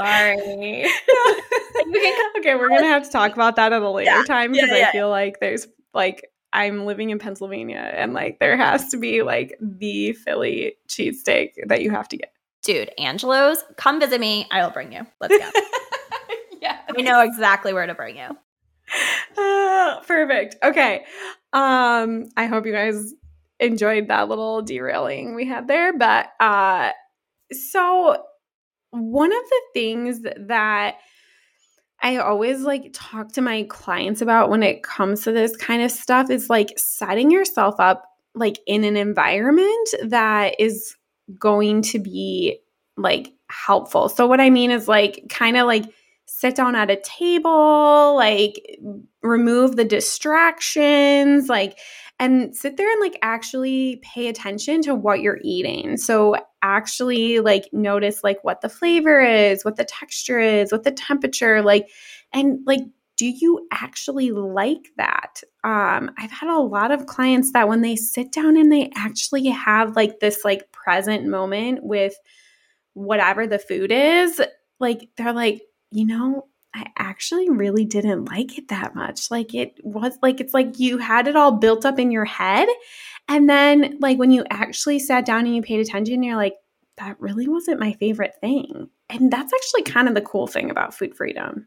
sorry 0.00 0.84
okay 2.38 2.54
we're 2.54 2.68
gonna 2.68 2.86
have 2.86 3.04
to 3.04 3.10
talk 3.10 3.32
about 3.32 3.56
that 3.56 3.72
at 3.72 3.82
a 3.82 3.90
later 3.90 4.10
yeah, 4.10 4.22
time 4.24 4.52
because 4.52 4.68
yeah, 4.70 4.76
yeah. 4.76 4.88
i 4.88 4.92
feel 4.92 5.10
like 5.10 5.40
there's 5.40 5.66
like 5.92 6.30
I'm 6.52 6.84
living 6.84 7.10
in 7.10 7.18
Pennsylvania 7.18 7.92
and 7.94 8.12
like 8.12 8.38
there 8.40 8.56
has 8.56 8.88
to 8.88 8.96
be 8.96 9.22
like 9.22 9.56
the 9.60 10.12
Philly 10.12 10.74
cheesesteak 10.88 11.50
that 11.66 11.82
you 11.82 11.90
have 11.90 12.08
to 12.08 12.16
get. 12.16 12.32
Dude, 12.62 12.90
Angelo's, 12.98 13.62
come 13.76 14.00
visit 14.00 14.20
me. 14.20 14.46
I 14.50 14.62
will 14.62 14.70
bring 14.70 14.92
you. 14.92 15.06
Let's 15.20 15.36
go. 15.38 15.60
yeah. 16.60 16.78
We 16.94 17.02
know 17.02 17.20
exactly 17.22 17.72
where 17.72 17.86
to 17.86 17.94
bring 17.94 18.16
you. 18.16 18.36
Uh, 19.40 20.00
perfect. 20.00 20.56
Okay. 20.62 21.04
Um, 21.52 22.28
I 22.36 22.46
hope 22.46 22.66
you 22.66 22.72
guys 22.72 23.14
enjoyed 23.60 24.08
that 24.08 24.28
little 24.28 24.62
derailing 24.62 25.34
we 25.34 25.46
had 25.46 25.68
there. 25.68 25.96
But 25.96 26.32
uh 26.40 26.90
so 27.52 28.24
one 28.90 29.32
of 29.32 29.42
the 29.48 29.62
things 29.74 30.20
that 30.22 30.96
I 32.02 32.16
always 32.16 32.60
like 32.60 32.90
talk 32.92 33.32
to 33.32 33.42
my 33.42 33.64
clients 33.64 34.22
about 34.22 34.48
when 34.48 34.62
it 34.62 34.82
comes 34.82 35.22
to 35.24 35.32
this 35.32 35.56
kind 35.56 35.82
of 35.82 35.90
stuff 35.90 36.30
is 36.30 36.48
like 36.48 36.78
setting 36.78 37.30
yourself 37.30 37.74
up 37.78 38.04
like 38.34 38.58
in 38.66 38.84
an 38.84 38.96
environment 38.96 39.88
that 40.04 40.58
is 40.58 40.96
going 41.38 41.82
to 41.82 41.98
be 41.98 42.58
like 42.96 43.32
helpful. 43.48 44.08
So 44.08 44.26
what 44.26 44.40
I 44.40 44.50
mean 44.50 44.70
is 44.70 44.88
like 44.88 45.24
kind 45.28 45.56
of 45.56 45.66
like 45.66 45.84
sit 46.26 46.54
down 46.54 46.74
at 46.74 46.90
a 46.90 46.96
table, 46.96 48.14
like 48.16 48.78
remove 49.22 49.76
the 49.76 49.84
distractions, 49.84 51.48
like 51.48 51.78
and 52.20 52.54
sit 52.54 52.76
there 52.76 52.88
and 52.88 53.00
like 53.00 53.18
actually 53.22 54.00
pay 54.02 54.28
attention 54.28 54.82
to 54.82 54.94
what 54.94 55.22
you're 55.22 55.40
eating. 55.42 55.96
So 55.96 56.36
actually 56.62 57.40
like 57.40 57.64
notice 57.72 58.22
like 58.22 58.38
what 58.42 58.60
the 58.60 58.68
flavor 58.68 59.20
is, 59.20 59.64
what 59.64 59.76
the 59.76 59.86
texture 59.86 60.38
is, 60.38 60.70
what 60.70 60.84
the 60.84 60.92
temperature 60.92 61.62
like 61.62 61.88
and 62.32 62.60
like 62.66 62.82
do 63.16 63.26
you 63.26 63.66
actually 63.72 64.30
like 64.30 64.90
that? 64.98 65.40
Um 65.64 66.10
I've 66.18 66.30
had 66.30 66.50
a 66.50 66.60
lot 66.60 66.90
of 66.90 67.06
clients 67.06 67.52
that 67.52 67.68
when 67.68 67.80
they 67.80 67.96
sit 67.96 68.32
down 68.32 68.56
and 68.56 68.70
they 68.70 68.90
actually 68.94 69.46
have 69.46 69.96
like 69.96 70.20
this 70.20 70.44
like 70.44 70.70
present 70.72 71.26
moment 71.26 71.80
with 71.82 72.14
whatever 72.92 73.46
the 73.46 73.58
food 73.58 73.90
is, 73.90 74.42
like 74.78 75.08
they're 75.16 75.32
like, 75.32 75.62
you 75.90 76.06
know, 76.06 76.48
I 76.74 76.86
actually 76.96 77.50
really 77.50 77.84
didn't 77.84 78.26
like 78.26 78.56
it 78.56 78.68
that 78.68 78.94
much. 78.94 79.30
Like 79.30 79.54
it 79.54 79.78
was 79.82 80.16
like 80.22 80.40
it's 80.40 80.54
like 80.54 80.78
you 80.78 80.98
had 80.98 81.26
it 81.26 81.36
all 81.36 81.52
built 81.52 81.84
up 81.84 81.98
in 81.98 82.10
your 82.10 82.24
head. 82.24 82.68
And 83.28 83.48
then 83.48 83.98
like 84.00 84.18
when 84.18 84.30
you 84.30 84.44
actually 84.50 84.98
sat 84.98 85.24
down 85.24 85.46
and 85.46 85.54
you 85.54 85.62
paid 85.62 85.80
attention, 85.80 86.22
you're 86.22 86.36
like, 86.36 86.54
that 86.98 87.20
really 87.20 87.48
wasn't 87.48 87.80
my 87.80 87.92
favorite 87.94 88.34
thing. 88.40 88.88
And 89.08 89.32
that's 89.32 89.52
actually 89.52 89.82
kind 89.82 90.08
of 90.08 90.14
the 90.14 90.20
cool 90.20 90.46
thing 90.46 90.70
about 90.70 90.94
food 90.94 91.16
freedom. 91.16 91.66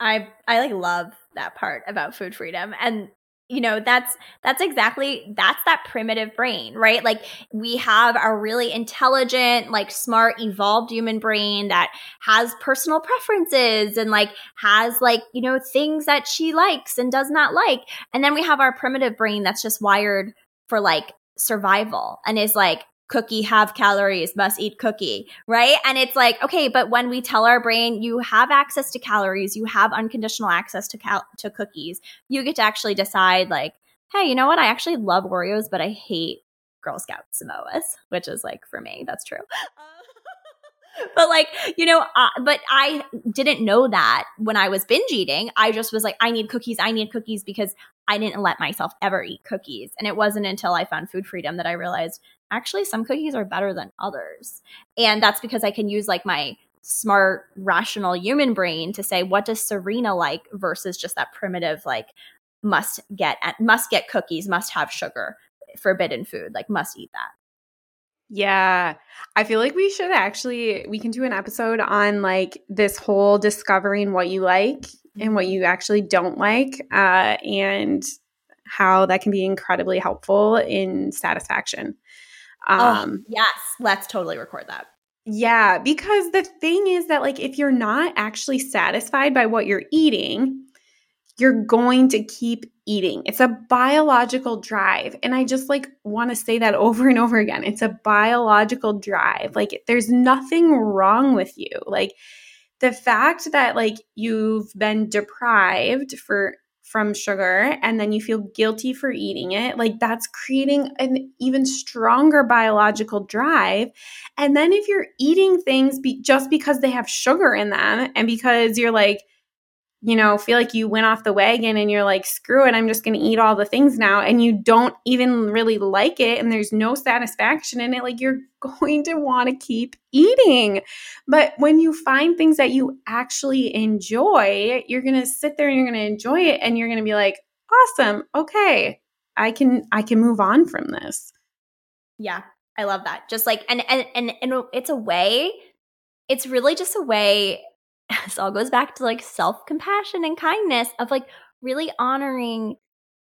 I 0.00 0.28
I 0.46 0.60
like 0.60 0.72
love 0.72 1.12
that 1.34 1.54
part 1.54 1.84
about 1.86 2.14
food 2.14 2.34
freedom. 2.34 2.74
And 2.80 3.08
you 3.48 3.60
know 3.60 3.80
that's 3.80 4.16
that's 4.42 4.60
exactly 4.60 5.32
that's 5.36 5.62
that 5.64 5.84
primitive 5.88 6.34
brain 6.34 6.74
right? 6.74 7.04
Like 7.04 7.24
we 7.52 7.76
have 7.76 8.16
a 8.22 8.34
really 8.34 8.72
intelligent 8.72 9.70
like 9.70 9.90
smart 9.90 10.40
evolved 10.40 10.90
human 10.90 11.18
brain 11.18 11.68
that 11.68 11.90
has 12.20 12.54
personal 12.60 13.00
preferences 13.00 13.96
and 13.96 14.10
like 14.10 14.30
has 14.58 15.00
like 15.00 15.22
you 15.32 15.42
know 15.42 15.58
things 15.72 16.06
that 16.06 16.26
she 16.26 16.52
likes 16.52 16.98
and 16.98 17.12
does 17.12 17.30
not 17.30 17.54
like. 17.54 17.80
And 18.12 18.22
then 18.22 18.34
we 18.34 18.42
have 18.42 18.60
our 18.60 18.74
primitive 18.74 19.16
brain 19.16 19.42
that's 19.42 19.62
just 19.62 19.82
wired 19.82 20.32
for 20.68 20.80
like 20.80 21.12
survival 21.38 22.18
and 22.26 22.38
is 22.38 22.54
like 22.54 22.82
cookie 23.08 23.42
have 23.42 23.74
calories, 23.74 24.34
must 24.36 24.60
eat 24.60 24.78
cookie, 24.78 25.28
right? 25.46 25.76
And 25.84 25.96
it's 25.96 26.16
like, 26.16 26.42
okay, 26.42 26.68
but 26.68 26.90
when 26.90 27.08
we 27.08 27.20
tell 27.20 27.44
our 27.44 27.60
brain 27.60 28.02
you 28.02 28.18
have 28.18 28.50
access 28.50 28.90
to 28.92 28.98
calories, 28.98 29.56
you 29.56 29.64
have 29.66 29.92
unconditional 29.92 30.50
access 30.50 30.88
to 30.88 30.98
cal- 30.98 31.26
to 31.38 31.50
cookies, 31.50 32.00
you 32.28 32.42
get 32.42 32.56
to 32.56 32.62
actually 32.62 32.94
decide 32.94 33.48
like, 33.48 33.74
hey, 34.12 34.24
you 34.24 34.34
know 34.34 34.46
what? 34.46 34.58
I 34.58 34.66
actually 34.66 34.96
love 34.96 35.24
Oreos, 35.24 35.64
but 35.70 35.80
I 35.80 35.90
hate 35.90 36.38
Girl 36.82 36.98
Scout 36.98 37.24
Samoas, 37.32 37.82
which 38.08 38.28
is 38.28 38.44
like 38.44 38.66
for 38.66 38.80
me, 38.80 39.04
that's 39.06 39.24
true. 39.24 39.38
but 41.14 41.28
like 41.28 41.48
you 41.76 41.84
know 41.84 42.04
uh, 42.16 42.28
but 42.42 42.60
i 42.70 43.04
didn't 43.30 43.64
know 43.64 43.88
that 43.88 44.24
when 44.38 44.56
i 44.56 44.68
was 44.68 44.84
binge 44.84 45.10
eating 45.10 45.50
i 45.56 45.70
just 45.70 45.92
was 45.92 46.02
like 46.02 46.16
i 46.20 46.30
need 46.30 46.48
cookies 46.48 46.78
i 46.80 46.90
need 46.90 47.10
cookies 47.10 47.44
because 47.44 47.74
i 48.08 48.18
didn't 48.18 48.42
let 48.42 48.60
myself 48.60 48.92
ever 49.02 49.22
eat 49.22 49.44
cookies. 49.44 49.92
And 49.98 50.06
it 50.06 50.16
wasn't 50.16 50.46
until 50.46 50.74
i 50.74 50.84
found 50.84 51.10
food 51.10 51.26
freedom 51.26 51.56
that 51.56 51.66
i 51.66 51.72
realized 51.72 52.20
actually 52.50 52.84
some 52.84 53.04
cookies 53.04 53.34
are 53.34 53.44
better 53.44 53.74
than 53.74 53.92
others. 53.98 54.62
And 54.96 55.22
that's 55.22 55.40
because 55.40 55.64
i 55.64 55.70
can 55.70 55.88
use 55.88 56.08
like 56.08 56.24
my 56.24 56.56
smart 56.82 57.46
rational 57.56 58.14
human 58.16 58.54
brain 58.54 58.92
to 58.92 59.02
say 59.02 59.24
what 59.24 59.44
does 59.44 59.60
serena 59.60 60.14
like 60.14 60.42
versus 60.52 60.96
just 60.96 61.16
that 61.16 61.32
primitive 61.32 61.84
like 61.84 62.10
must 62.62 63.00
get 63.16 63.38
must 63.58 63.90
get 63.90 64.08
cookies 64.08 64.46
must 64.48 64.72
have 64.72 64.90
sugar 64.90 65.36
forbidden 65.78 66.24
food 66.24 66.54
like 66.54 66.70
must 66.70 66.98
eat 66.98 67.10
that. 67.12 67.30
Yeah. 68.28 68.94
I 69.36 69.44
feel 69.44 69.60
like 69.60 69.74
we 69.74 69.90
should 69.90 70.10
actually 70.10 70.84
we 70.88 70.98
can 70.98 71.10
do 71.10 71.24
an 71.24 71.32
episode 71.32 71.80
on 71.80 72.22
like 72.22 72.62
this 72.68 72.96
whole 72.96 73.38
discovering 73.38 74.12
what 74.12 74.28
you 74.28 74.40
like 74.40 74.86
and 75.20 75.34
what 75.34 75.46
you 75.46 75.64
actually 75.64 76.00
don't 76.00 76.38
like 76.38 76.86
uh 76.92 77.36
and 77.44 78.04
how 78.66 79.06
that 79.06 79.22
can 79.22 79.30
be 79.30 79.44
incredibly 79.44 79.98
helpful 79.98 80.56
in 80.56 81.12
satisfaction. 81.12 81.94
Oh, 82.68 82.78
um 82.78 83.20
oh, 83.22 83.24
yes, 83.28 83.58
let's 83.80 84.06
totally 84.06 84.38
record 84.38 84.64
that. 84.68 84.86
Yeah, 85.24 85.78
because 85.78 86.30
the 86.30 86.44
thing 86.60 86.86
is 86.86 87.08
that 87.08 87.22
like 87.22 87.40
if 87.40 87.58
you're 87.58 87.72
not 87.72 88.12
actually 88.16 88.58
satisfied 88.58 89.34
by 89.34 89.46
what 89.46 89.66
you're 89.66 89.84
eating, 89.90 90.64
you're 91.38 91.64
going 91.64 92.08
to 92.10 92.22
keep 92.22 92.64
eating. 92.86 93.22
It's 93.26 93.40
a 93.40 93.58
biological 93.68 94.60
drive. 94.60 95.16
And 95.22 95.34
I 95.34 95.44
just 95.44 95.68
like 95.68 95.88
want 96.04 96.30
to 96.30 96.36
say 96.36 96.58
that 96.58 96.74
over 96.76 97.08
and 97.08 97.18
over 97.18 97.38
again. 97.38 97.64
It's 97.64 97.82
a 97.82 97.98
biological 98.04 98.94
drive. 98.94 99.54
Like 99.54 99.82
there's 99.86 100.08
nothing 100.08 100.72
wrong 100.72 101.34
with 101.34 101.52
you. 101.56 101.70
Like 101.86 102.12
the 102.80 102.92
fact 102.92 103.50
that 103.52 103.76
like 103.76 103.96
you've 104.14 104.72
been 104.76 105.08
deprived 105.08 106.18
for 106.18 106.56
from 106.86 107.12
sugar 107.14 107.76
and 107.82 107.98
then 107.98 108.12
you 108.12 108.20
feel 108.20 108.38
guilty 108.54 108.92
for 108.92 109.10
eating 109.10 109.52
it, 109.52 109.76
like 109.76 109.98
that's 109.98 110.28
creating 110.28 110.88
an 111.00 111.32
even 111.40 111.66
stronger 111.66 112.44
biological 112.44 113.24
drive. 113.24 113.88
And 114.38 114.56
then 114.56 114.72
if 114.72 114.86
you're 114.86 115.06
eating 115.18 115.60
things 115.60 115.98
be- 115.98 116.22
just 116.22 116.48
because 116.48 116.80
they 116.80 116.90
have 116.90 117.08
sugar 117.08 117.54
in 117.54 117.70
them 117.70 118.12
and 118.14 118.26
because 118.26 118.78
you're 118.78 118.92
like 118.92 119.20
you 120.02 120.14
know, 120.14 120.36
feel 120.36 120.58
like 120.58 120.74
you 120.74 120.88
went 120.88 121.06
off 121.06 121.24
the 121.24 121.32
wagon 121.32 121.76
and 121.76 121.90
you're 121.90 122.04
like, 122.04 122.26
screw 122.26 122.66
it, 122.66 122.74
I'm 122.74 122.86
just 122.86 123.02
going 123.02 123.18
to 123.18 123.24
eat 123.24 123.38
all 123.38 123.56
the 123.56 123.64
things 123.64 123.98
now. 123.98 124.20
And 124.20 124.44
you 124.44 124.52
don't 124.52 124.94
even 125.06 125.50
really 125.50 125.78
like 125.78 126.20
it 126.20 126.38
and 126.38 126.52
there's 126.52 126.72
no 126.72 126.94
satisfaction 126.94 127.80
in 127.80 127.94
it, 127.94 128.02
like 128.02 128.20
you're 128.20 128.38
going 128.60 129.04
to 129.04 129.14
want 129.14 129.48
to 129.48 129.56
keep 129.56 129.96
eating. 130.12 130.82
But 131.26 131.54
when 131.56 131.80
you 131.80 131.92
find 131.92 132.36
things 132.36 132.58
that 132.58 132.70
you 132.70 132.98
actually 133.06 133.74
enjoy, 133.74 134.84
you're 134.86 135.02
going 135.02 135.20
to 135.20 135.26
sit 135.26 135.56
there 135.56 135.68
and 135.68 135.76
you're 135.76 135.90
going 135.90 136.00
to 136.00 136.12
enjoy 136.12 136.40
it 136.40 136.60
and 136.62 136.76
you're 136.76 136.88
going 136.88 136.98
to 136.98 137.04
be 137.04 137.14
like, 137.14 137.40
awesome, 137.72 138.24
okay, 138.34 139.00
I 139.36 139.50
can, 139.50 139.86
I 139.92 140.02
can 140.02 140.20
move 140.20 140.40
on 140.40 140.66
from 140.66 140.88
this. 140.88 141.32
Yeah, 142.18 142.42
I 142.78 142.84
love 142.84 143.04
that. 143.04 143.28
Just 143.30 143.46
like, 143.46 143.64
and, 143.68 143.82
and, 143.88 144.06
and, 144.14 144.32
and 144.42 144.64
it's 144.72 144.90
a 144.90 144.96
way, 144.96 145.50
it's 146.28 146.46
really 146.46 146.74
just 146.74 146.96
a 146.96 147.02
way 147.02 147.62
this 148.24 148.38
all 148.38 148.50
goes 148.50 148.70
back 148.70 148.94
to 148.96 149.04
like 149.04 149.22
self 149.22 149.66
compassion 149.66 150.24
and 150.24 150.36
kindness 150.36 150.88
of 150.98 151.10
like 151.10 151.26
really 151.62 151.90
honoring 151.98 152.76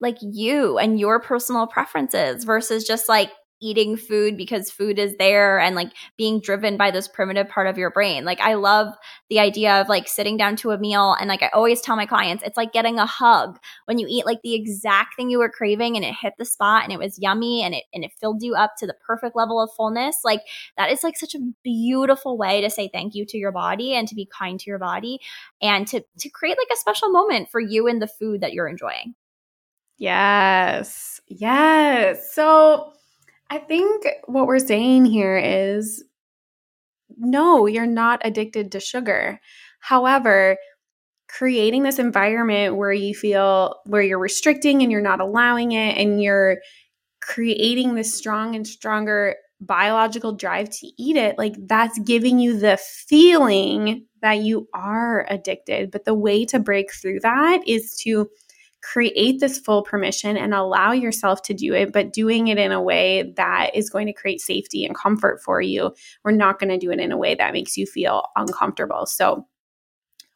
like 0.01 0.17
you 0.21 0.79
and 0.79 0.99
your 0.99 1.21
personal 1.21 1.67
preferences 1.67 2.45
versus 2.45 2.85
just 2.85 3.09
like 3.09 3.31
eating 3.61 3.97
food 3.97 4.37
because 4.37 4.71
food 4.71 4.99
is 4.99 5.17
there 5.17 5.59
and 5.61 5.77
like 5.77 5.93
being 6.17 6.41
driven 6.41 6.77
by 6.77 6.91
this 6.91 7.07
primitive 7.07 7.49
part 7.49 7.67
of 7.67 7.77
your 7.77 7.91
brain. 7.91 8.25
Like 8.25 8.41
I 8.41 8.55
love 8.55 8.95
the 9.29 9.39
idea 9.39 9.81
of 9.81 9.89
like 9.89 10.09
sitting 10.09 10.37
down 10.37 10.57
to 10.57 10.71
a 10.71 10.79
meal 10.79 11.15
and 11.21 11.29
like 11.29 11.43
I 11.43 11.49
always 11.49 11.81
tell 11.81 11.97
my 11.97 12.07
clients 12.07 12.43
it's 12.45 12.57
like 12.57 12.73
getting 12.73 12.99
a 12.99 13.07
hug 13.07 13.59
when 13.85 13.99
you 13.99 14.07
eat 14.09 14.27
like 14.27 14.41
the 14.43 14.55
exact 14.55 15.15
thing 15.17 15.31
you 15.31 15.39
were 15.39 15.51
craving 15.51 15.97
and 15.97 16.05
it 16.05 16.15
hit 16.15 16.35
the 16.39 16.45
spot 16.45 16.85
and 16.85 16.93
it 16.93 16.99
was 16.99 17.19
yummy 17.19 17.63
and 17.63 17.75
it 17.75 17.85
and 17.93 18.05
it 18.05 18.13
filled 18.21 18.43
you 18.43 18.55
up 18.55 18.77
to 18.79 18.87
the 18.87 18.97
perfect 19.07 19.37
level 19.37 19.61
of 19.61 19.71
fullness. 19.77 20.19
Like 20.25 20.41
that 20.77 20.91
is 20.91 21.05
like 21.05 21.17
such 21.17 21.35
a 21.35 21.53
beautiful 21.63 22.39
way 22.39 22.61
to 22.61 22.71
say 22.71 22.89
thank 22.93 23.15
you 23.15 23.27
to 23.27 23.39
your 23.39 23.53
body 23.53 23.95
and 23.95 24.09
to 24.09 24.15
be 24.15 24.27
kind 24.27 24.59
to 24.61 24.71
your 24.71 24.79
body 24.79 25.21
and 25.61 25.87
to 25.89 26.03
to 26.19 26.29
create 26.31 26.57
like 26.57 26.69
a 26.73 26.77
special 26.77 27.11
moment 27.11 27.51
for 27.51 27.61
you 27.61 27.87
and 27.87 28.01
the 28.01 28.07
food 28.07 28.41
that 28.41 28.53
you're 28.53 28.69
enjoying. 28.69 29.15
Yes. 29.99 31.21
Yes. 31.29 32.33
So 32.33 32.95
I 33.51 33.59
think 33.59 34.07
what 34.27 34.47
we're 34.47 34.61
saying 34.61 35.07
here 35.07 35.37
is 35.37 36.05
no, 37.19 37.67
you're 37.67 37.87
not 37.87 38.21
addicted 38.25 38.73
to 38.73 38.81
sugar. 38.81 39.41
However, 39.81 40.57
creating 41.29 41.83
this 41.83 41.99
environment 41.99 42.77
where 42.77 42.93
you 42.93 43.15
feel 43.15 43.77
where 43.87 44.03
you're 44.03 44.19
restricting 44.19 44.83
and 44.83 44.91
you're 44.91 45.01
not 45.01 45.21
allowing 45.21 45.73
it 45.73 45.97
and 45.97 46.23
you're 46.23 46.59
creating 47.23 47.95
this 47.95 48.15
strong 48.15 48.55
and 48.55 48.67
stronger 48.67 49.37
biological 49.61 50.33
drive 50.33 50.71
to 50.71 50.87
eat 50.99 51.17
it, 51.17 51.37
like 51.39 51.55
that's 51.67 51.99
giving 52.01 52.39
you 52.39 52.59
the 52.59 52.79
feeling 52.79 54.07
that 54.23 54.39
you 54.39 54.69
are 54.75 55.27
addicted. 55.29 55.91
But 55.91 56.05
the 56.05 56.15
way 56.15 56.45
to 56.47 56.59
break 56.59 56.93
through 56.93 57.21
that 57.21 57.61
is 57.67 57.97
to 58.03 58.29
create 58.83 59.41
this 59.41 59.59
full 59.59 59.83
permission 59.83 60.37
and 60.37 60.55
allow 60.55 60.93
yourself 60.93 61.43
to 61.43 61.55
do 61.55 61.75
it, 61.75 61.93
but 61.93 62.13
doing 62.13 62.49
it 62.49 62.59
in 62.59 62.73
a 62.73 62.83
way 62.83 63.33
that 63.37 63.71
is 63.75 63.91
going 63.91 64.07
to 64.07 64.13
create 64.13 64.41
safety 64.41 64.85
and 64.85 64.95
comfort 64.95 65.43
for 65.43 65.61
you. 65.61 65.95
We're 66.25 66.33
not 66.33 66.59
going 66.59 66.71
to 66.71 66.79
do 66.79 66.91
it 66.91 67.01
in 67.01 67.13
a 67.13 67.19
way 67.19 67.35
that 67.35 67.53
makes 67.53 67.77
you 67.77 67.87
feel 67.87 68.25
uncomfortable. 68.37 69.07
So, 69.07 69.47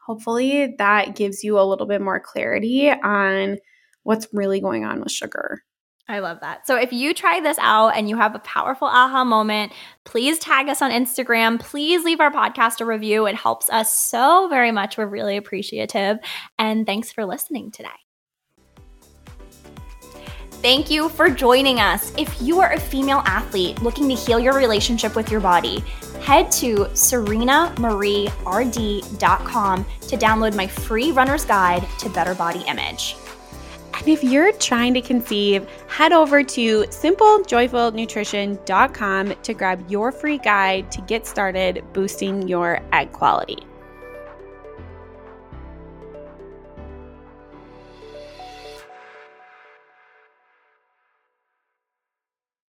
hopefully, 0.07 0.75
that 0.79 1.17
gives 1.17 1.43
you 1.43 1.59
a 1.59 1.65
little 1.65 1.87
bit 1.87 2.01
more 2.01 2.21
clarity 2.21 2.91
on 2.91 3.59
what's 4.03 4.29
really 4.33 4.61
going 4.61 4.85
on 4.85 5.01
with 5.01 5.11
sugar. 5.11 5.63
I 6.07 6.19
love 6.19 6.41
that. 6.41 6.67
So 6.67 6.77
if 6.77 6.93
you 6.93 7.15
try 7.15 7.41
this 7.41 7.57
out 7.59 7.97
and 7.97 8.11
you 8.11 8.17
have 8.17 8.35
a 8.35 8.41
powerful 8.41 8.89
aha 8.89 9.25
moment, 9.25 9.73
please 10.05 10.39
tag 10.39 10.69
us 10.69 10.83
on 10.83 10.91
Instagram. 10.91 11.59
Please 11.59 12.05
leave 12.05 12.21
our 12.21 12.31
podcast 12.31 12.83
a 12.83 12.85
review. 12.85 13.27
It 13.27 13.35
helps 13.35 13.71
us 13.71 13.97
so 13.97 14.49
very 14.49 14.71
much. 14.71 14.99
We're 14.99 15.07
really 15.07 15.39
appreciative. 15.39 16.19
And 16.59 16.85
thanks 16.85 17.11
for 17.11 17.25
listening 17.25 17.71
today. 17.71 18.04
Thank 20.65 20.91
you 20.91 21.11
for 21.11 21.29
joining 21.29 21.79
us. 21.79 22.11
If 22.17 22.41
you 22.41 22.59
are 22.63 22.73
a 22.73 22.81
female 22.81 23.23
athlete 23.27 23.83
looking 23.83 24.09
to 24.09 24.15
heal 24.15 24.41
your 24.41 24.55
relationship 24.55 25.15
with 25.15 25.31
your 25.31 25.43
body, 25.43 25.85
head 26.23 26.51
to 26.53 26.87
serenamarierd.com 26.95 29.85
to 29.85 30.17
download 30.17 30.57
my 30.57 30.67
free 30.67 31.13
runner's 31.13 31.45
guide 31.45 31.87
to 31.99 32.09
better 32.09 32.35
body 32.35 32.65
image. 32.67 33.15
And 33.93 34.09
if 34.09 34.25
you're 34.25 34.53
trying 34.53 34.95
to 34.95 35.03
conceive, 35.03 35.69
head 35.87 36.15
over 36.15 36.43
to 36.43 36.85
simplejoyfulnutrition.com 36.85 39.35
to 39.43 39.53
grab 39.53 39.91
your 39.91 40.13
free 40.13 40.39
guide 40.39 40.91
to 40.93 41.03
get 41.03 41.27
started 41.27 41.85
boosting 41.93 42.49
your 42.49 42.81
egg 42.95 43.13
quality. 43.13 43.59